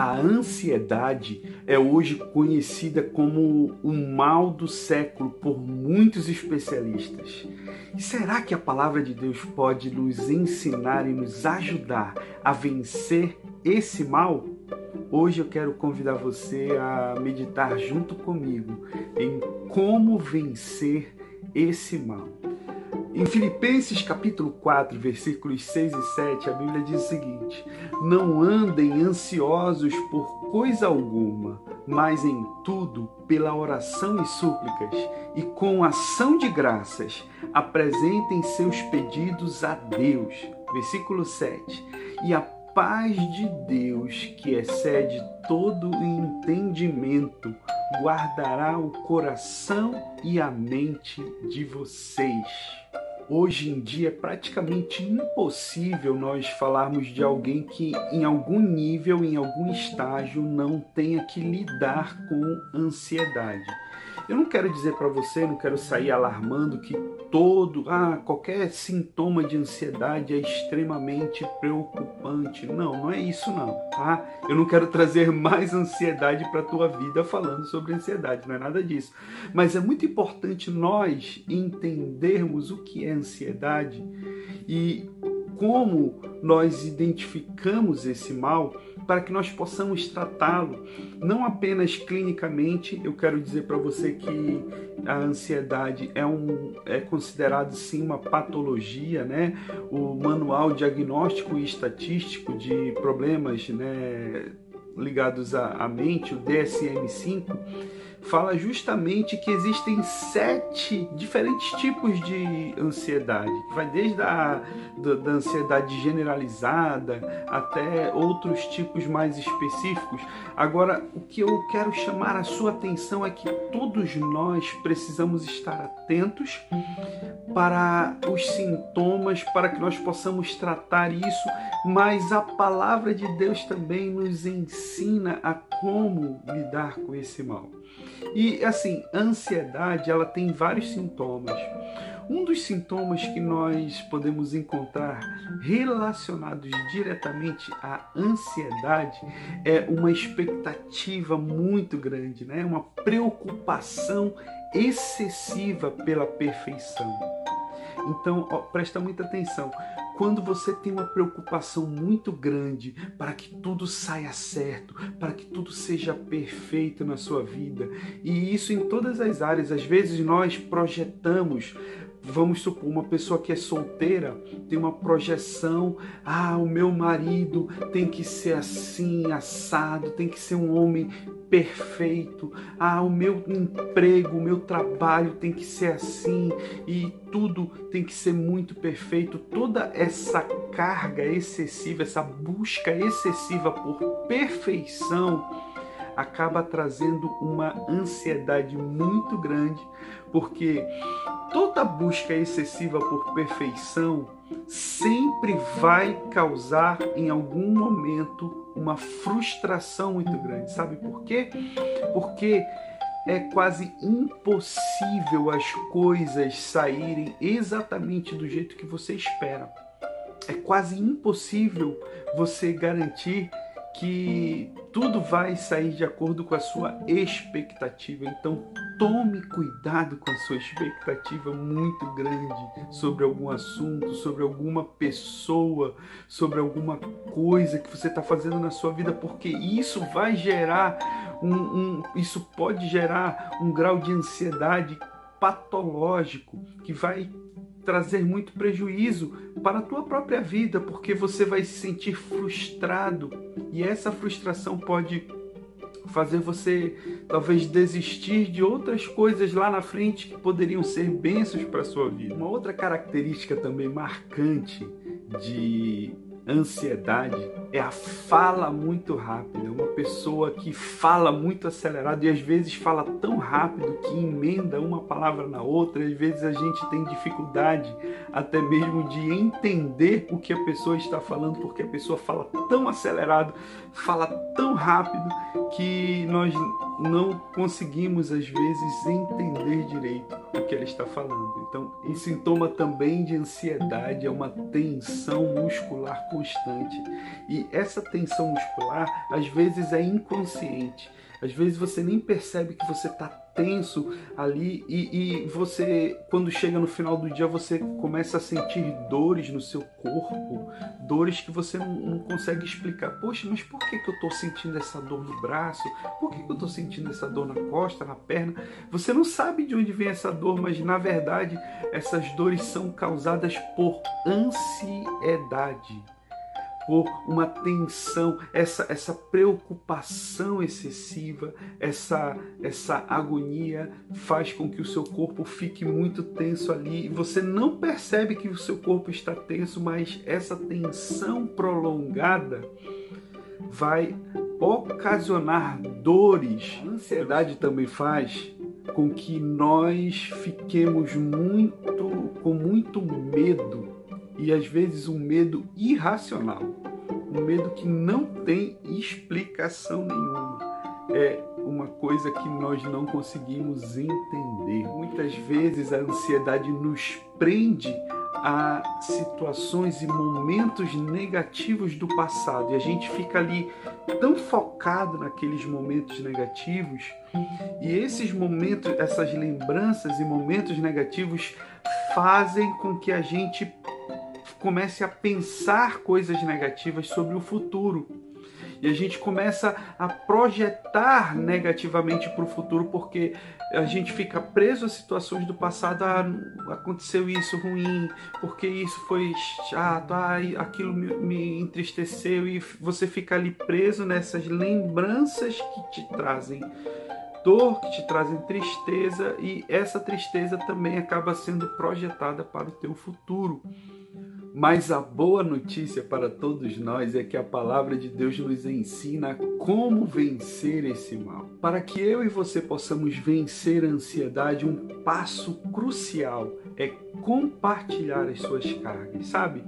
A 0.00 0.16
ansiedade 0.18 1.42
é 1.66 1.78
hoje 1.78 2.14
conhecida 2.32 3.02
como 3.02 3.76
o 3.82 3.92
mal 3.92 4.50
do 4.50 4.66
século 4.66 5.28
por 5.28 5.60
muitos 5.60 6.26
especialistas. 6.26 7.46
E 7.94 8.00
será 8.00 8.40
que 8.40 8.54
a 8.54 8.58
palavra 8.58 9.02
de 9.02 9.12
Deus 9.12 9.44
pode 9.44 9.94
nos 9.94 10.30
ensinar 10.30 11.06
e 11.06 11.12
nos 11.12 11.44
ajudar 11.44 12.14
a 12.42 12.50
vencer 12.50 13.38
esse 13.62 14.02
mal? 14.02 14.46
Hoje 15.10 15.40
eu 15.42 15.48
quero 15.48 15.74
convidar 15.74 16.14
você 16.14 16.68
a 16.80 17.20
meditar 17.20 17.78
junto 17.78 18.14
comigo 18.14 18.86
em 19.18 19.38
como 19.68 20.16
vencer 20.16 21.14
esse 21.54 21.98
mal. 21.98 22.26
Em 23.12 23.26
Filipenses 23.26 24.02
capítulo 24.02 24.52
4, 24.52 24.98
versículos 24.98 25.64
6 25.64 25.92
e 25.92 26.02
7, 26.14 26.48
a 26.48 26.52
Bíblia 26.52 26.84
diz 26.84 27.04
o 27.04 27.08
seguinte: 27.08 27.64
Não 28.02 28.40
andem 28.40 29.02
ansiosos 29.02 29.92
por 30.10 30.50
coisa 30.52 30.86
alguma, 30.86 31.60
mas 31.86 32.24
em 32.24 32.46
tudo, 32.64 33.10
pela 33.26 33.54
oração 33.54 34.22
e 34.22 34.26
súplicas, 34.26 34.94
e 35.34 35.42
com 35.42 35.82
ação 35.82 36.38
de 36.38 36.48
graças, 36.48 37.24
apresentem 37.52 38.42
seus 38.44 38.80
pedidos 38.82 39.64
a 39.64 39.74
Deus. 39.74 40.34
Versículo 40.72 41.24
7. 41.24 41.84
E 42.24 42.32
a 42.32 42.40
paz 42.40 43.16
de 43.32 43.48
Deus, 43.66 44.26
que 44.38 44.54
excede 44.54 45.20
todo 45.48 45.92
entendimento, 45.94 47.52
guardará 48.00 48.78
o 48.78 48.90
coração 49.02 50.00
e 50.22 50.40
a 50.40 50.50
mente 50.50 51.20
de 51.48 51.64
vocês. 51.64 52.46
Hoje 53.32 53.70
em 53.70 53.78
dia 53.78 54.08
é 54.08 54.10
praticamente 54.10 55.04
impossível 55.04 56.16
nós 56.16 56.48
falarmos 56.48 57.06
de 57.06 57.22
alguém 57.22 57.62
que, 57.62 57.92
em 58.10 58.24
algum 58.24 58.58
nível, 58.58 59.24
em 59.24 59.36
algum 59.36 59.70
estágio, 59.70 60.42
não 60.42 60.80
tenha 60.80 61.24
que 61.26 61.38
lidar 61.38 62.26
com 62.28 62.60
ansiedade. 62.74 63.64
Eu 64.30 64.36
não 64.36 64.44
quero 64.44 64.72
dizer 64.72 64.94
para 64.94 65.08
você, 65.08 65.44
não 65.44 65.56
quero 65.56 65.76
sair 65.76 66.12
alarmando 66.12 66.80
que 66.80 66.96
todo, 67.32 67.82
ah, 67.88 68.16
qualquer 68.24 68.70
sintoma 68.70 69.42
de 69.42 69.56
ansiedade 69.56 70.32
é 70.32 70.38
extremamente 70.38 71.44
preocupante. 71.60 72.64
Não, 72.64 72.92
não 72.92 73.10
é 73.10 73.20
isso 73.20 73.50
não, 73.50 73.74
tá? 73.90 74.24
Eu 74.48 74.54
não 74.54 74.66
quero 74.66 74.86
trazer 74.86 75.32
mais 75.32 75.74
ansiedade 75.74 76.48
para 76.52 76.62
tua 76.62 76.86
vida 76.86 77.24
falando 77.24 77.64
sobre 77.66 77.92
ansiedade, 77.92 78.46
não 78.46 78.54
é 78.54 78.58
nada 78.60 78.80
disso. 78.84 79.12
Mas 79.52 79.74
é 79.74 79.80
muito 79.80 80.06
importante 80.06 80.70
nós 80.70 81.44
entendermos 81.48 82.70
o 82.70 82.84
que 82.84 83.04
é 83.04 83.10
ansiedade 83.10 84.00
e 84.68 85.10
como 85.56 86.22
nós 86.40 86.86
identificamos 86.86 88.06
esse 88.06 88.32
mal 88.32 88.72
para 89.10 89.22
que 89.22 89.32
nós 89.32 89.50
possamos 89.50 90.06
tratá-lo, 90.06 90.86
não 91.18 91.44
apenas 91.44 91.96
clinicamente. 91.96 93.00
Eu 93.02 93.12
quero 93.12 93.40
dizer 93.40 93.62
para 93.62 93.76
você 93.76 94.12
que 94.12 94.64
a 95.04 95.16
ansiedade 95.16 96.12
é, 96.14 96.24
um, 96.24 96.74
é 96.86 97.00
considerado 97.00 97.72
sim 97.72 98.02
uma 98.02 98.18
patologia, 98.18 99.24
né? 99.24 99.58
O 99.90 100.14
Manual 100.14 100.72
Diagnóstico 100.74 101.58
e 101.58 101.64
Estatístico 101.64 102.56
de 102.56 102.92
Problemas 103.00 103.68
né, 103.68 104.52
ligados 104.96 105.56
à 105.56 105.88
mente, 105.88 106.32
o 106.32 106.38
DSM-5, 106.38 107.56
fala 108.22 108.56
justamente 108.56 109.36
que 109.36 109.50
existem 109.50 110.02
sete 110.02 111.08
diferentes 111.14 111.70
tipos 111.80 112.20
de 112.26 112.74
ansiedade, 112.78 113.50
que 113.68 113.74
vai 113.74 113.90
desde 113.90 114.20
a 114.20 114.62
da, 114.98 115.14
da 115.14 115.30
ansiedade 115.32 116.00
generalizada 116.02 117.20
até 117.48 118.12
outros 118.12 118.64
tipos 118.66 119.06
mais 119.06 119.38
específicos. 119.38 120.20
Agora, 120.56 121.02
o 121.14 121.20
que 121.20 121.40
eu 121.40 121.66
quero 121.70 121.92
chamar 121.92 122.36
a 122.36 122.44
sua 122.44 122.70
atenção 122.70 123.24
é 123.24 123.30
que 123.30 123.50
todos 123.72 124.14
nós 124.16 124.70
precisamos 124.82 125.44
estar 125.44 125.80
atentos 125.80 126.60
para 127.54 128.16
os 128.30 128.46
sintomas, 128.50 129.42
para 129.52 129.68
que 129.70 129.80
nós 129.80 129.96
possamos 129.98 130.54
tratar 130.54 131.12
isso, 131.12 131.48
mas 131.84 132.30
a 132.32 132.40
palavra 132.40 133.14
de 133.14 133.26
Deus 133.38 133.64
também 133.64 134.10
nos 134.10 134.46
ensina 134.46 135.40
a 135.42 135.54
como 135.54 136.42
lidar 136.46 136.94
com 136.94 137.14
esse 137.14 137.42
mal. 137.42 137.79
E 138.34 138.64
assim, 138.64 139.04
a 139.12 139.18
ansiedade, 139.18 140.10
ela 140.10 140.24
tem 140.24 140.52
vários 140.52 140.90
sintomas. 140.90 141.56
Um 142.28 142.44
dos 142.44 142.62
sintomas 142.62 143.26
que 143.26 143.40
nós 143.40 144.00
podemos 144.02 144.54
encontrar 144.54 145.18
relacionados 145.62 146.70
diretamente 146.92 147.68
à 147.82 148.08
ansiedade 148.14 149.18
é 149.64 149.80
uma 149.88 150.12
expectativa 150.12 151.36
muito 151.36 151.98
grande, 151.98 152.44
né? 152.44 152.64
Uma 152.64 152.84
preocupação 152.84 154.32
excessiva 154.72 155.90
pela 155.90 156.24
perfeição. 156.24 157.12
Então, 158.08 158.48
ó, 158.50 158.58
presta 158.58 159.00
muita 159.00 159.24
atenção 159.24 159.70
quando 160.20 160.42
você 160.42 160.74
tem 160.74 160.92
uma 160.92 161.06
preocupação 161.06 161.86
muito 161.86 162.30
grande 162.30 162.94
para 163.16 163.32
que 163.32 163.54
tudo 163.54 163.86
saia 163.86 164.34
certo, 164.34 164.92
para 165.18 165.32
que 165.32 165.46
tudo 165.46 165.72
seja 165.72 166.12
perfeito 166.12 167.06
na 167.06 167.16
sua 167.16 167.42
vida, 167.42 167.88
e 168.22 168.54
isso 168.54 168.70
em 168.70 168.80
todas 168.80 169.18
as 169.18 169.40
áreas, 169.40 169.72
às 169.72 169.82
vezes 169.82 170.20
nós 170.20 170.58
projetamos 170.58 171.74
vamos 172.30 172.62
supor, 172.62 172.88
uma 172.88 173.04
pessoa 173.04 173.40
que 173.40 173.52
é 173.52 173.56
solteira 173.56 174.36
tem 174.68 174.78
uma 174.78 174.92
projeção: 174.92 175.96
ah, 176.24 176.56
o 176.56 176.66
meu 176.66 176.90
marido 176.90 177.68
tem 177.92 178.06
que 178.06 178.24
ser 178.24 178.54
assim, 178.54 179.30
assado, 179.32 180.10
tem 180.10 180.28
que 180.28 180.38
ser 180.38 180.54
um 180.54 180.74
homem 180.74 181.10
perfeito. 181.50 182.52
Ah, 182.78 183.02
o 183.02 183.10
meu 183.10 183.42
emprego, 183.48 184.38
o 184.38 184.42
meu 184.42 184.60
trabalho 184.60 185.32
tem 185.32 185.52
que 185.52 185.64
ser 185.64 185.92
assim 185.92 186.50
e 186.86 187.12
tudo 187.32 187.66
tem 187.90 188.04
que 188.04 188.14
ser 188.14 188.32
muito 188.32 188.74
perfeito. 188.74 189.36
Toda 189.38 189.90
essa 189.92 190.40
carga 190.72 191.24
excessiva, 191.24 192.04
essa 192.04 192.22
busca 192.22 192.92
excessiva 192.92 193.72
por 193.72 193.98
perfeição 194.28 195.44
acaba 196.16 196.62
trazendo 196.62 197.26
uma 197.40 197.74
ansiedade 197.88 198.76
muito 198.76 199.38
grande, 199.38 199.80
porque 200.30 200.84
toda 201.52 201.84
busca 201.84 202.34
excessiva 202.34 202.98
por 202.98 203.34
perfeição 203.34 204.28
sempre 204.66 205.54
vai 205.78 206.14
causar 206.30 206.98
em 207.16 207.28
algum 207.28 207.70
momento 207.70 208.72
uma 208.74 208.96
frustração 208.96 210.14
muito 210.14 210.36
grande. 210.38 210.72
Sabe 210.72 210.96
por 210.96 211.22
quê? 211.24 211.50
Porque 212.12 212.64
é 213.26 213.40
quase 213.52 213.92
impossível 214.00 215.50
as 215.50 215.70
coisas 215.92 216.56
saírem 216.56 217.34
exatamente 217.40 218.34
do 218.34 218.48
jeito 218.48 218.76
que 218.76 218.86
você 218.86 219.14
espera. 219.14 219.72
É 220.48 220.54
quase 220.54 220.98
impossível 220.98 222.00
você 222.36 222.72
garantir 222.72 223.50
que 223.94 224.72
tudo 224.92 225.20
vai 225.20 225.56
sair 225.56 225.90
de 225.90 226.04
acordo 226.04 226.44
com 226.44 226.54
a 226.54 226.60
sua 226.60 226.98
expectativa. 227.06 228.24
Então, 228.24 228.64
tome 228.98 229.42
cuidado 229.42 230.16
com 230.16 230.30
a 230.30 230.36
sua 230.46 230.56
expectativa 230.56 231.52
muito 231.52 232.06
grande 232.14 232.54
sobre 232.90 233.24
algum 233.24 233.50
assunto, 233.50 234.14
sobre 234.14 234.42
alguma 234.42 234.84
pessoa, 234.84 235.96
sobre 236.28 236.60
alguma 236.60 236.96
coisa 236.96 237.78
que 237.78 237.90
você 237.90 238.08
está 238.08 238.22
fazendo 238.22 238.58
na 238.58 238.70
sua 238.70 238.92
vida, 238.92 239.12
porque 239.12 239.48
isso 239.48 240.00
vai 240.12 240.36
gerar 240.36 241.38
um, 241.42 241.54
um, 241.54 242.02
isso 242.14 242.40
pode 242.56 242.88
gerar 242.88 243.58
um 243.60 243.72
grau 243.72 243.98
de 243.98 244.12
ansiedade 244.12 244.98
patológico 245.40 246.62
que 246.84 246.92
vai 246.92 247.30
trazer 247.84 248.24
muito 248.24 248.52
prejuízo 248.52 249.32
para 249.62 249.78
a 249.78 249.82
tua 249.82 250.02
própria 250.02 250.40
vida, 250.40 250.80
porque 250.80 251.14
você 251.14 251.44
vai 251.44 251.62
se 251.64 251.78
sentir 251.78 252.14
frustrado 252.14 253.30
e 253.72 253.82
essa 253.82 254.12
frustração 254.12 254.78
pode 254.78 255.26
fazer 256.06 256.38
você 256.38 256.96
talvez 257.28 257.66
desistir 257.66 258.50
de 258.50 258.62
outras 258.62 259.06
coisas 259.06 259.52
lá 259.52 259.70
na 259.70 259.80
frente 259.80 260.28
que 260.28 260.38
poderiam 260.38 260.82
ser 260.82 261.08
bênçãos 261.08 261.64
para 261.64 261.82
a 261.82 261.84
sua 261.84 262.08
vida. 262.08 262.34
Uma 262.34 262.48
outra 262.48 262.72
característica 262.72 263.56
também 263.56 263.88
marcante 263.88 264.86
de 265.40 266.12
ansiedade 266.50 267.50
é 267.72 267.80
a 267.80 267.90
fala 267.90 268.70
muito 268.70 269.16
rápida. 269.16 269.70
Uma 269.70 269.86
pessoa 269.88 270.50
que 270.50 270.72
fala 270.72 271.30
muito 271.30 271.68
acelerado 271.68 272.24
e 272.24 272.28
às 272.28 272.40
vezes 272.40 272.74
fala 272.74 273.04
tão 273.20 273.38
rápido 273.38 273.98
que 274.02 274.18
emenda 274.18 274.80
uma 274.80 275.00
palavra 275.00 275.46
na 275.46 275.62
outra. 275.62 276.04
Às 276.04 276.12
vezes 276.12 276.42
a 276.42 276.52
gente 276.52 276.90
tem 276.90 277.04
dificuldade 277.04 277.94
até 278.32 278.60
mesmo 278.60 279.08
de 279.08 279.20
entender 279.32 280.26
o 280.30 280.38
que 280.38 280.52
a 280.52 280.64
pessoa 280.64 280.96
está 280.96 281.20
falando, 281.20 281.60
porque 281.60 281.82
a 281.82 281.86
pessoa 281.86 282.18
fala 282.18 282.44
tão 282.68 282.88
acelerado, 282.88 283.54
fala 283.92 284.26
tão 284.56 284.74
rápido 284.74 285.28
que 285.76 286.26
nós 286.26 286.52
não 287.00 287.38
conseguimos 287.54 288.30
às 288.30 288.46
vezes 288.46 289.06
entender 289.06 289.86
direito 289.86 290.36
o 290.54 290.66
que 290.66 290.74
ela 290.74 290.84
está 290.84 291.06
falando. 291.06 291.66
Então, 291.68 291.92
em 292.04 292.14
sintoma 292.14 292.68
também 292.68 293.24
de 293.24 293.36
ansiedade 293.36 294.26
é 294.26 294.30
uma 294.30 294.50
tensão 294.50 295.54
muscular 295.54 296.28
constante. 296.30 296.96
E 297.48 297.66
essa 297.72 298.02
tensão 298.02 298.48
muscular 298.48 299.06
às 299.32 299.46
vezes 299.48 299.92
é 299.92 300.02
inconsciente. 300.02 301.10
Às 301.42 301.52
vezes 301.52 301.78
você 301.78 302.02
nem 302.02 302.20
percebe 302.20 302.74
que 302.74 302.86
você 302.86 303.08
está 303.08 303.28
tenso 303.54 304.12
ali 304.36 304.84
e, 304.88 305.44
e, 305.44 305.46
você, 305.48 306.18
quando 306.30 306.50
chega 306.50 306.78
no 306.78 306.86
final 306.86 307.16
do 307.16 307.30
dia, 307.30 307.46
você 307.46 307.78
começa 307.78 308.36
a 308.36 308.40
sentir 308.40 308.82
dores 309.08 309.50
no 309.50 309.60
seu 309.60 309.82
corpo, 309.82 310.70
dores 311.00 311.40
que 311.40 311.50
você 311.50 311.78
não, 311.78 311.94
não 311.94 312.18
consegue 312.20 312.64
explicar. 312.64 313.10
Poxa, 313.20 313.46
mas 313.48 313.62
por 313.62 313.78
que, 313.78 313.98
que 313.98 314.10
eu 314.10 314.14
estou 314.14 314.30
sentindo 314.30 314.78
essa 314.78 315.00
dor 315.00 315.24
no 315.24 315.40
braço? 315.40 315.82
Por 316.18 316.30
que, 316.30 316.42
que 316.42 316.50
eu 316.50 316.54
estou 316.54 316.68
sentindo 316.68 317.10
essa 317.10 317.28
dor 317.28 317.46
na 317.46 317.54
costa, 317.70 318.04
na 318.04 318.14
perna? 318.14 318.54
Você 318.90 319.12
não 319.12 319.24
sabe 319.24 319.66
de 319.66 319.74
onde 319.74 319.92
vem 319.92 320.08
essa 320.08 320.32
dor, 320.32 320.60
mas 320.60 320.78
na 320.80 320.98
verdade 320.98 321.58
essas 321.92 322.30
dores 322.32 322.62
são 322.62 322.92
causadas 322.92 323.56
por 323.76 324.00
ansiedade 324.26 326.02
por 326.86 327.04
uma 327.26 327.46
tensão, 327.46 328.38
essa, 328.52 328.86
essa 328.88 329.14
preocupação 329.14 330.62
excessiva, 330.62 331.54
essa, 331.78 332.36
essa 332.62 333.04
agonia 333.08 333.92
faz 334.12 334.52
com 334.52 334.68
que 334.68 334.80
o 334.80 334.84
seu 334.84 335.04
corpo 335.04 335.44
fique 335.44 335.84
muito 335.84 336.22
tenso 336.22 336.72
ali. 336.72 337.08
Você 337.08 337.40
não 337.40 337.76
percebe 337.76 338.34
que 338.34 338.48
o 338.48 338.56
seu 338.56 338.78
corpo 338.78 339.10
está 339.10 339.34
tenso, 339.34 339.80
mas 339.80 340.20
essa 340.26 340.56
tensão 340.56 341.46
prolongada 341.46 342.62
vai 343.70 344.16
ocasionar 344.58 345.80
dores. 345.80 346.80
A 346.84 346.88
ansiedade 346.88 347.56
também 347.56 347.86
faz 347.86 348.52
com 348.94 349.10
que 349.10 349.38
nós 349.38 350.30
fiquemos 350.42 351.14
muito 351.14 352.30
com 352.42 352.54
muito 352.54 353.00
medo 353.00 353.89
e 354.40 354.52
às 354.52 354.66
vezes 354.66 355.06
um 355.06 355.18
medo 355.18 355.64
irracional, 355.76 356.62
um 357.30 357.42
medo 357.42 357.70
que 357.70 357.86
não 357.86 358.24
tem 358.24 358.78
explicação 358.84 360.06
nenhuma. 360.06 360.58
É 361.12 361.42
uma 361.58 361.86
coisa 361.86 362.30
que 362.30 362.48
nós 362.48 362.82
não 362.84 363.04
conseguimos 363.04 363.98
entender. 363.98 364.84
Muitas 364.88 365.34
vezes 365.34 365.92
a 365.92 365.98
ansiedade 365.98 366.70
nos 366.70 367.18
prende 367.38 367.94
a 368.42 368.82
situações 369.02 370.00
e 370.00 370.06
momentos 370.06 370.94
negativos 370.94 371.94
do 371.94 372.08
passado 372.16 372.72
e 372.72 372.74
a 372.74 372.78
gente 372.78 373.10
fica 373.10 373.38
ali 373.38 373.70
tão 374.18 374.36
focado 374.36 375.18
naqueles 375.18 375.64
momentos 375.66 376.18
negativos 376.20 377.04
e 377.82 377.92
esses 377.92 378.32
momentos, 378.32 378.92
essas 378.98 379.34
lembranças 379.34 380.18
e 380.18 380.24
momentos 380.24 380.78
negativos 380.78 381.54
fazem 382.14 382.72
com 382.78 382.98
que 382.98 383.12
a 383.12 383.20
gente 383.20 383.66
comece 384.60 385.02
a 385.02 385.08
pensar 385.08 385.98
coisas 385.98 386.40
negativas 386.42 387.08
sobre 387.08 387.34
o 387.34 387.40
futuro. 387.40 388.08
E 388.82 388.88
a 388.88 388.94
gente 388.94 389.18
começa 389.18 389.76
a 389.98 390.08
projetar 390.08 391.36
negativamente 391.36 392.30
para 392.30 392.44
o 392.44 392.46
futuro 392.46 392.86
porque 392.86 393.34
a 393.74 393.84
gente 393.84 394.10
fica 394.12 394.40
preso 394.40 394.86
a 394.86 394.88
situações 394.88 395.46
do 395.46 395.52
passado. 395.52 396.02
Ah, 396.02 396.24
aconteceu 396.72 397.28
isso 397.28 397.58
ruim, 397.58 398.08
porque 398.40 398.66
isso 398.66 398.98
foi 399.06 399.32
chato, 399.68 400.12
ah, 400.12 400.38
aquilo 400.56 400.94
me, 400.94 401.14
me 401.14 401.60
entristeceu. 401.60 402.48
E 402.48 402.58
você 402.58 403.06
fica 403.06 403.34
ali 403.34 403.50
preso 403.50 404.06
nessas 404.06 404.46
lembranças 404.46 405.60
que 405.60 405.90
te 405.90 406.08
trazem 406.08 406.62
dor, 407.44 407.80
que 407.80 407.90
te 407.90 408.06
trazem 408.06 408.38
tristeza. 408.42 409.36
E 409.38 409.62
essa 409.68 410.00
tristeza 410.00 410.56
também 410.56 410.96
acaba 410.96 411.34
sendo 411.34 411.66
projetada 411.76 412.42
para 412.42 412.68
o 412.68 412.72
teu 412.72 412.94
futuro. 412.94 413.62
Mas 414.52 414.90
a 414.90 415.00
boa 415.00 415.44
notícia 415.44 416.02
para 416.02 416.28
todos 416.28 416.76
nós 416.76 417.14
é 417.14 417.22
que 417.22 417.36
a 417.36 417.42
palavra 417.42 417.96
de 417.96 418.08
Deus 418.08 418.38
nos 418.38 418.66
ensina 418.66 419.36
como 419.58 420.04
vencer 420.04 420.84
esse 420.84 421.16
mal. 421.16 421.48
Para 421.60 421.80
que 421.80 422.00
eu 422.00 422.24
e 422.24 422.28
você 422.28 422.60
possamos 422.60 423.16
vencer 423.16 423.84
a 423.84 423.88
ansiedade, 423.88 424.66
um 424.66 425.02
passo 425.04 425.54
crucial 425.72 426.52
é 426.76 426.88
compartilhar 427.22 428.28
as 428.28 428.40
suas 428.40 428.72
cargas, 428.74 429.26
sabe? 429.26 429.62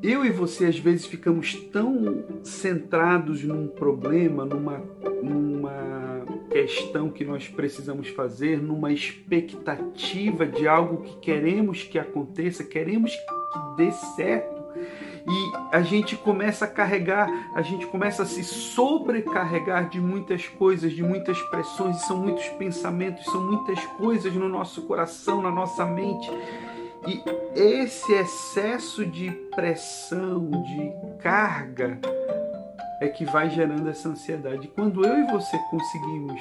Eu 0.00 0.24
e 0.24 0.30
você 0.30 0.66
às 0.66 0.78
vezes 0.78 1.06
ficamos 1.06 1.54
tão 1.72 2.24
centrados 2.44 3.42
num 3.42 3.66
problema, 3.66 4.44
numa, 4.44 4.82
numa 5.22 6.24
questão 6.50 7.08
que 7.10 7.24
nós 7.24 7.48
precisamos 7.48 8.08
fazer, 8.08 8.62
numa 8.62 8.92
expectativa 8.92 10.46
de 10.46 10.68
algo 10.68 11.02
que 11.02 11.16
queremos 11.16 11.82
que 11.82 11.98
aconteça, 11.98 12.62
queremos 12.62 13.12
que 13.12 13.43
dê 13.76 13.90
certo. 13.90 14.64
E 15.26 15.52
a 15.72 15.80
gente 15.80 16.16
começa 16.16 16.66
a 16.66 16.68
carregar, 16.68 17.28
a 17.54 17.62
gente 17.62 17.86
começa 17.86 18.24
a 18.24 18.26
se 18.26 18.44
sobrecarregar 18.44 19.88
de 19.88 19.98
muitas 20.00 20.46
coisas, 20.46 20.92
de 20.92 21.02
muitas 21.02 21.40
pressões, 21.44 21.96
são 22.02 22.18
muitos 22.18 22.46
pensamentos, 22.50 23.24
são 23.24 23.40
muitas 23.40 23.82
coisas 23.96 24.34
no 24.34 24.48
nosso 24.48 24.82
coração, 24.82 25.40
na 25.40 25.50
nossa 25.50 25.86
mente. 25.86 26.30
E 27.06 27.22
esse 27.58 28.12
excesso 28.12 29.04
de 29.06 29.30
pressão, 29.54 30.50
de 30.50 30.92
carga, 31.20 31.98
é 33.00 33.08
que 33.08 33.24
vai 33.24 33.48
gerando 33.48 33.88
essa 33.88 34.08
ansiedade. 34.10 34.68
Quando 34.68 35.06
eu 35.06 35.18
e 35.18 35.32
você 35.32 35.58
conseguimos 35.70 36.40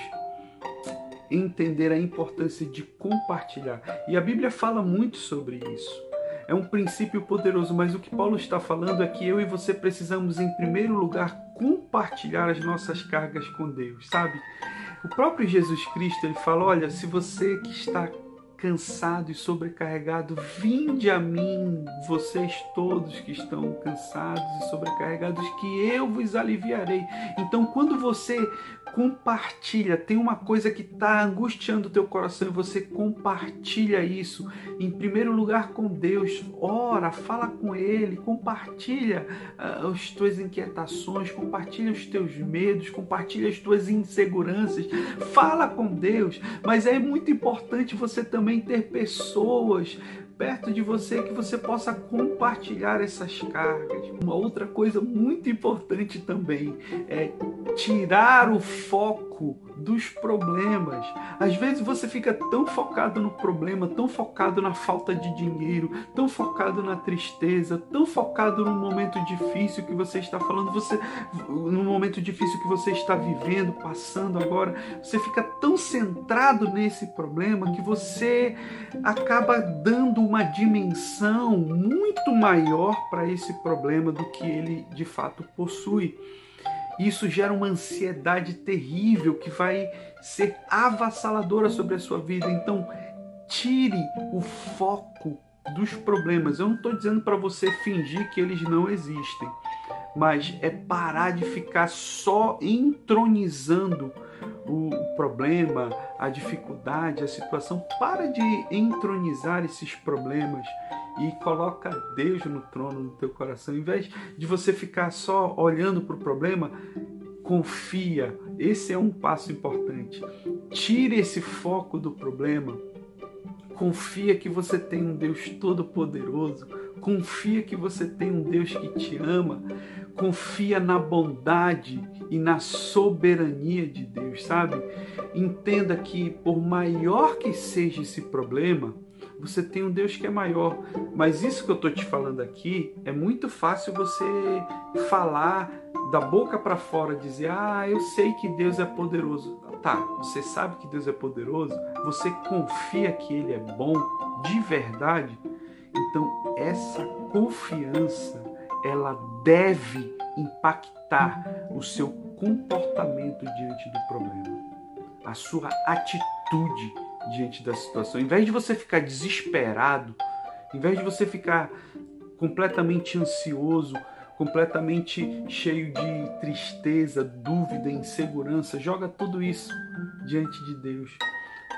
entender 1.31 1.91
a 1.91 1.97
importância 1.97 2.65
de 2.65 2.83
compartilhar, 2.83 3.81
e 4.09 4.18
a 4.18 4.21
Bíblia 4.21 4.51
fala 4.51 4.81
muito 4.81 5.18
sobre 5.18 5.57
isso 5.74 6.12
é 6.48 6.54
um 6.54 6.63
princípio 6.63 7.22
poderoso, 7.22 7.74
mas 7.74 7.95
o 7.95 8.00
que 8.00 8.10
Paulo 8.10 8.36
está 8.36 8.60
falando 8.60 9.01
é 9.01 9.07
que 9.07 9.28
eu 9.28 9.40
e 9.40 9.45
você 9.45 9.74
precisamos, 9.74 10.40
em 10.40 10.50
primeiro 10.56 10.94
lugar, 10.94 11.36
compartilhar 11.56 12.50
as 12.50 12.60
nossas 12.60 13.01
cargas 13.04 13.48
com 13.50 13.69
Deus, 13.69 14.07
sabe? 14.10 14.40
O 15.04 15.10
próprio 15.10 15.48
Jesus 15.48 15.86
Cristo 15.94 16.25
ele 16.25 16.34
fala: 16.36 16.63
olha, 16.63 16.90
se 16.90 17.06
você 17.06 17.57
que 17.57 17.72
está 17.72 18.07
cansado 18.63 19.30
e 19.30 19.36
sobrecarregado, 19.36 20.38
vinde 20.57 21.10
a 21.10 21.19
mim, 21.19 21.83
vocês 22.07 22.63
todos 22.74 23.19
que 23.19 23.33
estão 23.33 23.74
cansados 23.74 24.42
e 24.62 24.69
sobrecarregados, 24.69 25.45
que 25.60 25.89
eu 25.89 26.07
vos 26.07 26.33
aliviarei. 26.33 27.04
Então, 27.38 27.65
quando 27.65 28.00
você 28.00 28.39
compartilha, 28.94 29.98
tem 29.98 30.15
uma 30.15 30.36
coisa 30.36 30.69
que 30.71 30.81
está 30.81 31.24
angustiando 31.24 31.88
o 31.88 31.92
teu 31.92 32.06
coração 32.06 32.48
e 32.48 32.51
você 32.51 32.80
compartilha 32.80 34.04
isso, 34.04 34.50
em 34.80 34.89
primeiro 34.89 35.33
lugar 35.33 35.69
com 35.69 35.88
Deus, 35.88 36.44
ora, 36.62 37.12
fala 37.12 37.48
com 37.48 37.75
Ele, 37.75 38.15
compartilha 38.15 39.27
uh, 39.57 39.88
as 39.88 40.12
tuas 40.12 40.39
inquietações, 40.39 41.32
compartilha 41.32 41.91
os 41.91 42.05
teus 42.05 42.38
medos, 42.38 42.89
compartilha 42.89 43.50
as 43.50 43.58
tuas 43.58 43.89
inseguranças, 43.89 44.86
fala 45.34 45.67
com 45.67 45.88
Deus, 45.88 46.39
mas 46.63 46.86
é 46.86 47.00
muito 47.00 47.32
importante 47.32 47.96
você 47.96 48.24
também 48.24 48.52
ter 48.62 48.89
pessoas 48.89 49.98
perto 50.38 50.72
de 50.72 50.81
você 50.81 51.22
que 51.22 51.33
você 51.33 51.57
possa 51.57 51.93
compartilhar 51.93 53.01
essas 53.01 53.39
cargas. 53.41 54.10
Uma 54.22 54.33
outra 54.33 54.65
coisa 54.65 55.00
muito 55.00 55.50
importante 55.50 56.19
também 56.19 56.75
é 57.07 57.31
tirar 57.75 58.51
o 58.51 58.60
foco 58.60 59.33
dos 59.78 60.10
problemas. 60.10 61.06
Às 61.40 61.56
vezes 61.56 61.82
você 61.82 62.08
fica 62.08 62.34
tão 62.34 62.66
focado 62.66 63.22
no 63.22 63.32
problema, 63.32 63.88
tão 63.88 64.08
focado 64.08 64.62
na 64.62 64.74
falta 64.74 65.13
de 65.16 65.36
dinheiro, 65.36 65.92
tão 66.16 66.28
focado 66.30 66.84
na 66.84 66.96
tristeza, 66.96 67.78
tão 67.92 68.06
focado 68.06 68.63
no 68.63 68.74
momento 68.74 69.20
difícil 69.25 69.86
que 69.86 69.94
você 69.94 70.20
está 70.20 70.40
falando, 70.40 70.72
você 70.72 71.00
no 71.50 71.84
momento 71.84 72.22
difícil 72.22 72.60
que 72.62 72.68
você 72.68 72.92
está 72.92 73.16
vivendo, 73.16 73.74
passando 73.74 74.38
agora, 74.38 74.75
você 75.02 75.20
fica 75.20 75.44
tão 75.44 75.78
centrado 75.78 76.70
nesse 76.70 77.08
problema 77.08 77.72
que 77.74 77.82
você 77.82 78.56
acaba 79.04 79.60
dando 79.60 80.22
uma 80.22 80.44
dimensão 80.44 81.58
muito 81.58 82.32
maior 82.32 82.96
para 83.10 83.28
esse 83.30 83.54
problema 83.62 84.12
do 84.12 84.24
que 84.32 84.44
ele 84.46 84.86
de 84.94 85.06
fato 85.06 85.44
possui. 85.56 86.18
Isso 87.00 87.27
gera 87.27 87.53
uma 87.53 87.67
ansiedade 87.67 88.53
terrível 88.53 89.35
que 89.35 89.50
vai 89.50 89.89
ser 90.21 90.55
avassaladora 90.69 91.69
sobre 91.69 91.95
a 91.95 92.00
sua 92.00 92.19
vida. 92.19 92.50
Então, 92.50 92.88
tire 93.47 94.01
o 94.31 94.41
foco 94.41 95.38
dos 95.75 95.93
problemas. 95.93 96.59
Eu 96.59 96.69
não 96.69 96.75
estou 96.75 96.95
dizendo 96.95 97.21
para 97.21 97.35
você 97.35 97.71
fingir 97.83 98.29
que 98.31 98.41
eles 98.41 98.62
não 98.62 98.89
existem, 98.89 99.50
mas 100.15 100.55
é 100.62 100.69
parar 100.69 101.31
de 101.31 101.45
ficar 101.45 101.88
só 101.88 102.59
entronizando 102.62 104.12
o 104.65 104.89
problema, 105.15 105.89
a 106.19 106.29
dificuldade, 106.29 107.23
a 107.23 107.27
situação. 107.27 107.83
Para 108.00 108.27
de 108.27 108.67
entronizar 108.71 109.63
esses 109.65 109.95
problemas 109.95 110.65
e 111.20 111.32
coloca 111.43 111.89
Deus 112.15 112.43
no 112.46 112.62
trono 112.62 113.03
do 113.03 113.10
teu 113.12 113.29
coração. 113.29 113.75
Em 113.75 113.82
vez 113.82 114.10
de 114.38 114.46
você 114.46 114.74
ficar 114.74 115.12
só 115.12 115.53
olhando 115.58 116.01
para 116.01 116.15
o 116.15 116.20
problema, 116.20 116.72
Confia, 117.43 118.39
esse 118.58 118.93
é 118.93 118.98
um 118.98 119.10
passo 119.10 119.51
importante. 119.51 120.24
Tire 120.72 121.20
esse 121.20 121.41
foco 121.41 122.00
do 122.00 122.12
problema. 122.12 122.77
Confia 123.75 124.36
que 124.36 124.48
você 124.48 124.79
tem 124.79 125.03
um 125.03 125.13
Deus 125.13 125.50
todo-poderoso. 125.50 126.65
Confia 127.01 127.62
que 127.62 127.75
você 127.75 128.08
tem 128.08 128.32
um 128.32 128.43
Deus 128.43 128.74
que 128.74 128.88
te 128.98 129.17
ama. 129.17 129.62
Confia 130.15 130.79
na 130.79 130.98
bondade 130.98 132.01
e 132.29 132.39
na 132.39 132.60
soberania 132.60 133.86
de 133.86 134.05
Deus, 134.05 134.46
sabe? 134.46 134.82
Entenda 135.36 135.98
que, 135.98 136.29
por 136.29 136.62
maior 136.62 137.36
que 137.38 137.51
seja 137.51 138.03
esse 138.03 138.22
problema, 138.22 138.93
você 139.43 139.62
tem 139.62 139.83
um 139.83 139.91
Deus 139.91 140.15
que 140.15 140.25
é 140.25 140.29
maior. 140.29 140.77
Mas 141.13 141.43
isso 141.43 141.65
que 141.65 141.71
eu 141.71 141.75
estou 141.75 141.91
te 141.91 142.05
falando 142.05 142.41
aqui 142.41 142.95
é 143.03 143.12
muito 143.12 143.50
fácil 143.50 143.93
você 143.93 144.25
falar 145.09 145.71
da 146.12 146.21
boca 146.21 146.57
para 146.57 146.77
fora, 146.77 147.15
dizer: 147.15 147.51
Ah, 147.51 147.88
eu 147.88 148.00
sei 148.00 148.33
que 148.33 148.47
Deus 148.50 148.79
é 148.79 148.85
poderoso. 148.85 149.62
Tá, 149.81 149.95
você 150.17 150.41
sabe 150.41 150.77
que 150.77 150.88
Deus 150.88 151.07
é 151.09 151.12
poderoso, 151.12 151.75
você 152.05 152.31
confia 152.47 153.12
que 153.12 153.33
Ele 153.33 153.51
é 153.51 153.59
bom 153.59 153.93
de 154.43 154.59
verdade. 154.62 155.38
Então, 155.93 156.55
essa 156.57 157.05
confiança 157.31 158.41
ela 158.85 159.19
deve 159.43 160.17
impactar 160.38 161.43
o 161.69 161.81
seu 161.81 162.09
comportamento 162.38 163.45
diante 163.45 163.89
do 163.91 164.07
problema, 164.07 164.59
a 165.25 165.33
sua 165.33 165.69
atitude 165.85 166.93
diante 167.32 167.63
da 167.63 167.74
situação. 167.74 168.20
Em 168.20 168.27
vez 168.27 168.46
de 168.46 168.51
você 168.51 168.75
ficar 168.75 169.00
desesperado, 169.00 170.15
em 170.74 170.80
vez 170.80 170.98
de 170.98 171.03
você 171.03 171.25
ficar 171.25 171.70
completamente 172.38 173.18
ansioso, 173.18 173.96
completamente 174.38 175.46
cheio 175.48 175.94
de 175.94 176.39
tristeza, 176.39 177.24
dúvida, 177.24 177.89
insegurança, 177.89 178.80
joga 178.80 179.08
tudo 179.08 179.42
isso 179.42 179.72
diante 180.25 180.63
de 180.65 180.75
Deus. 180.82 181.12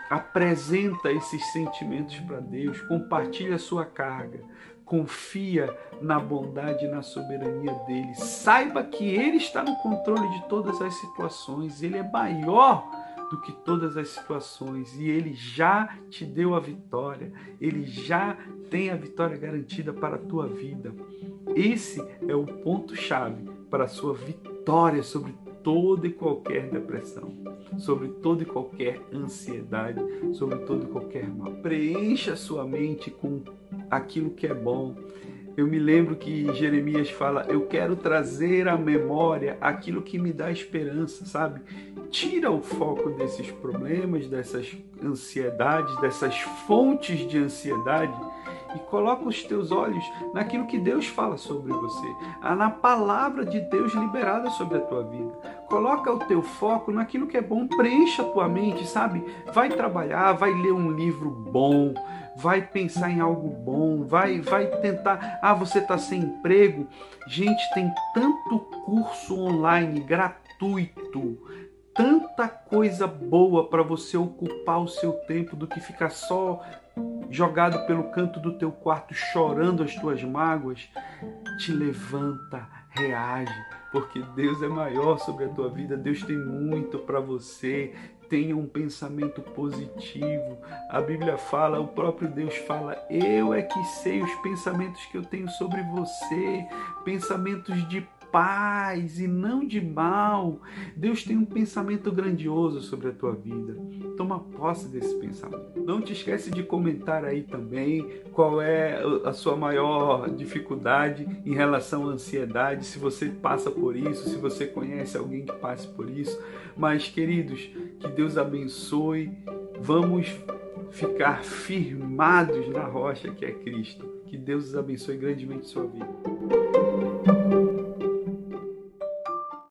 Apresenta 0.10 1.12
esses 1.12 1.44
sentimentos 1.52 2.20
para 2.20 2.40
Deus, 2.40 2.82
compartilha 2.84 3.56
a 3.56 3.60
sua 3.60 3.86
carga, 3.86 4.40
confia 4.86 5.76
na 6.00 6.20
bondade 6.20 6.86
e 6.86 6.88
na 6.88 7.02
soberania 7.02 7.74
dele. 7.86 8.14
Saiba 8.16 8.84
que 8.84 9.04
ele 9.04 9.38
está 9.38 9.64
no 9.64 9.76
controle 9.78 10.28
de 10.30 10.48
todas 10.48 10.80
as 10.82 10.94
situações, 10.96 11.82
ele 11.82 11.98
é 11.98 12.04
maior 12.04 12.88
do 13.36 13.42
que 13.42 13.52
todas 13.52 13.98
as 13.98 14.10
situações 14.10 14.98
e 14.98 15.10
ele 15.10 15.34
já 15.34 15.98
te 16.10 16.24
deu 16.24 16.56
a 16.56 16.60
vitória, 16.60 17.34
ele 17.60 17.84
já 17.84 18.38
tem 18.70 18.90
a 18.90 18.96
vitória 18.96 19.38
garantida 19.38 19.92
para 19.92 20.16
a 20.16 20.20
tua 20.20 20.48
vida. 20.48 20.94
Esse 21.54 22.02
é 22.28 22.34
o 22.34 22.46
ponto-chave 22.46 23.44
para 23.70 23.84
a 23.84 23.90
sua 23.90 24.14
vitória 24.14 25.04
sobre 25.04 25.34
toda 25.62 26.08
e 26.08 26.14
qualquer 26.14 26.70
depressão, 26.70 27.30
sobre 27.78 28.08
toda 28.08 28.44
e 28.44 28.46
qualquer 28.46 29.02
ansiedade, 29.14 30.00
sobre 30.34 30.60
todo 30.60 30.86
e 30.86 30.92
qualquer 30.92 31.28
mal. 31.28 31.52
Preencha 31.56 32.38
sua 32.38 32.66
mente 32.66 33.12
com 33.12 33.42
aquilo 33.92 34.30
que 34.30 34.48
é 34.48 34.54
bom. 34.54 34.96
Eu 35.58 35.68
me 35.68 35.80
lembro 35.80 36.16
que 36.16 36.54
Jeremias 36.54 37.10
fala: 37.10 37.46
Eu 37.50 37.66
quero 37.66 37.96
trazer 37.96 38.68
à 38.68 38.78
memória 38.78 39.58
aquilo 39.62 40.02
que 40.02 40.20
me 40.20 40.34
dá 40.34 40.52
esperança, 40.52 41.26
sabe? 41.26 41.62
Tira 42.16 42.50
o 42.50 42.62
foco 42.62 43.10
desses 43.10 43.52
problemas, 43.52 44.26
dessas 44.28 44.74
ansiedades, 45.04 45.94
dessas 46.00 46.40
fontes 46.66 47.28
de 47.28 47.38
ansiedade 47.38 48.18
e 48.74 48.80
coloca 48.90 49.28
os 49.28 49.44
teus 49.44 49.70
olhos 49.70 50.04
naquilo 50.34 50.66
que 50.66 50.80
Deus 50.80 51.08
fala 51.08 51.38
sobre 51.38 51.74
você, 51.74 52.08
na 52.42 52.70
palavra 52.70 53.46
de 53.46 53.60
Deus 53.60 53.94
liberada 53.94 54.50
sobre 54.52 54.78
a 54.78 54.82
tua 54.82 55.04
vida. 55.04 55.30
Coloca 55.68 56.10
o 56.10 56.20
teu 56.20 56.42
foco 56.42 56.90
naquilo 56.90 57.28
que 57.28 57.36
é 57.36 57.42
bom, 57.42 57.68
preencha 57.68 58.22
a 58.22 58.32
tua 58.32 58.48
mente, 58.48 58.88
sabe? 58.88 59.22
Vai 59.54 59.68
trabalhar, 59.68 60.32
vai 60.34 60.54
ler 60.54 60.72
um 60.72 60.92
livro 60.92 61.30
bom, 61.30 61.94
vai 62.38 62.62
pensar 62.62 63.12
em 63.12 63.20
algo 63.20 63.50
bom, 63.50 64.06
vai 64.06 64.40
vai 64.40 64.68
tentar, 64.80 65.40
ah, 65.42 65.54
você 65.54 65.80
está 65.80 65.98
sem 65.98 66.22
emprego. 66.22 66.88
Gente, 67.28 67.74
tem 67.74 67.92
tanto 68.14 68.60
curso 68.86 69.38
online 69.38 70.00
gratuito 70.00 71.38
tanta 71.96 72.50
coisa 72.50 73.08
boa 73.08 73.70
para 73.70 73.82
você 73.82 74.18
ocupar 74.18 74.82
o 74.82 74.88
seu 74.88 75.14
tempo 75.14 75.56
do 75.56 75.66
que 75.66 75.80
ficar 75.80 76.12
só 76.12 76.62
jogado 77.30 77.88
pelo 77.88 78.12
canto 78.12 78.40
do 78.40 78.58
teu 78.58 78.72
quarto 78.72 79.14
chorando 79.14 79.82
as 79.82 79.96
tuas 79.96 80.22
mágoas. 80.22 80.90
Te 81.58 81.72
levanta, 81.72 82.68
reage, 82.90 83.54
porque 83.92 84.22
Deus 84.36 84.62
é 84.62 84.68
maior 84.68 85.18
sobre 85.20 85.46
a 85.46 85.50
tua 85.50 85.70
vida. 85.70 85.96
Deus 85.96 86.22
tem 86.22 86.38
muito 86.38 87.00
para 87.00 87.22
você. 87.22 87.96
Tenha 88.30 88.58
um 88.58 88.68
pensamento 88.68 89.42
positivo. 89.42 90.58
A 90.90 91.00
Bíblia 91.00 91.38
fala, 91.38 91.80
o 91.80 91.88
próprio 91.88 92.28
Deus 92.28 92.56
fala: 92.58 92.98
Eu 93.10 93.54
é 93.54 93.62
que 93.62 93.84
sei 94.02 94.22
os 94.22 94.36
pensamentos 94.38 95.06
que 95.06 95.18
eu 95.18 95.24
tenho 95.24 95.48
sobre 95.52 95.82
você, 95.84 96.66
pensamentos 97.06 97.88
de 97.88 98.02
paz 98.36 99.18
e 99.18 99.28
não 99.30 99.66
de 99.66 99.80
mal. 99.80 100.60
Deus 100.94 101.24
tem 101.24 101.38
um 101.38 101.46
pensamento 101.46 102.12
grandioso 102.12 102.82
sobre 102.82 103.08
a 103.08 103.12
tua 103.14 103.32
vida. 103.32 103.78
Toma 104.18 104.42
posse 104.42 104.90
desse 104.90 105.16
pensamento. 105.16 105.80
Não 105.86 106.02
te 106.02 106.12
esquece 106.12 106.52
de 106.52 106.62
comentar 106.62 107.24
aí 107.24 107.44
também 107.44 108.06
qual 108.34 108.62
é 108.62 109.02
a 109.24 109.32
sua 109.32 109.56
maior 109.56 110.30
dificuldade 110.30 111.26
em 111.46 111.54
relação 111.54 112.10
à 112.10 112.12
ansiedade, 112.12 112.86
se 112.86 113.00
você 113.00 113.28
passa 113.30 113.72
por 113.72 113.96
isso, 113.96 114.28
se 114.28 114.36
você 114.36 114.68
conhece 114.68 115.16
alguém 115.18 115.46
que 115.46 115.54
passe 115.54 115.88
por 115.88 116.10
isso. 116.10 116.38
Mas, 116.76 117.08
queridos, 117.08 117.70
que 118.02 118.08
Deus 118.10 118.38
abençoe. 118.38 119.32
Vamos 119.80 120.36
ficar 120.92 121.42
firmados 121.42 122.68
na 122.68 122.84
rocha 122.84 123.32
que 123.32 123.46
é 123.46 123.52
Cristo. 123.52 124.06
Que 124.26 124.36
Deus 124.36 124.76
abençoe 124.76 125.16
grandemente 125.16 125.68
sua 125.68 125.86
vida. 125.86 127.35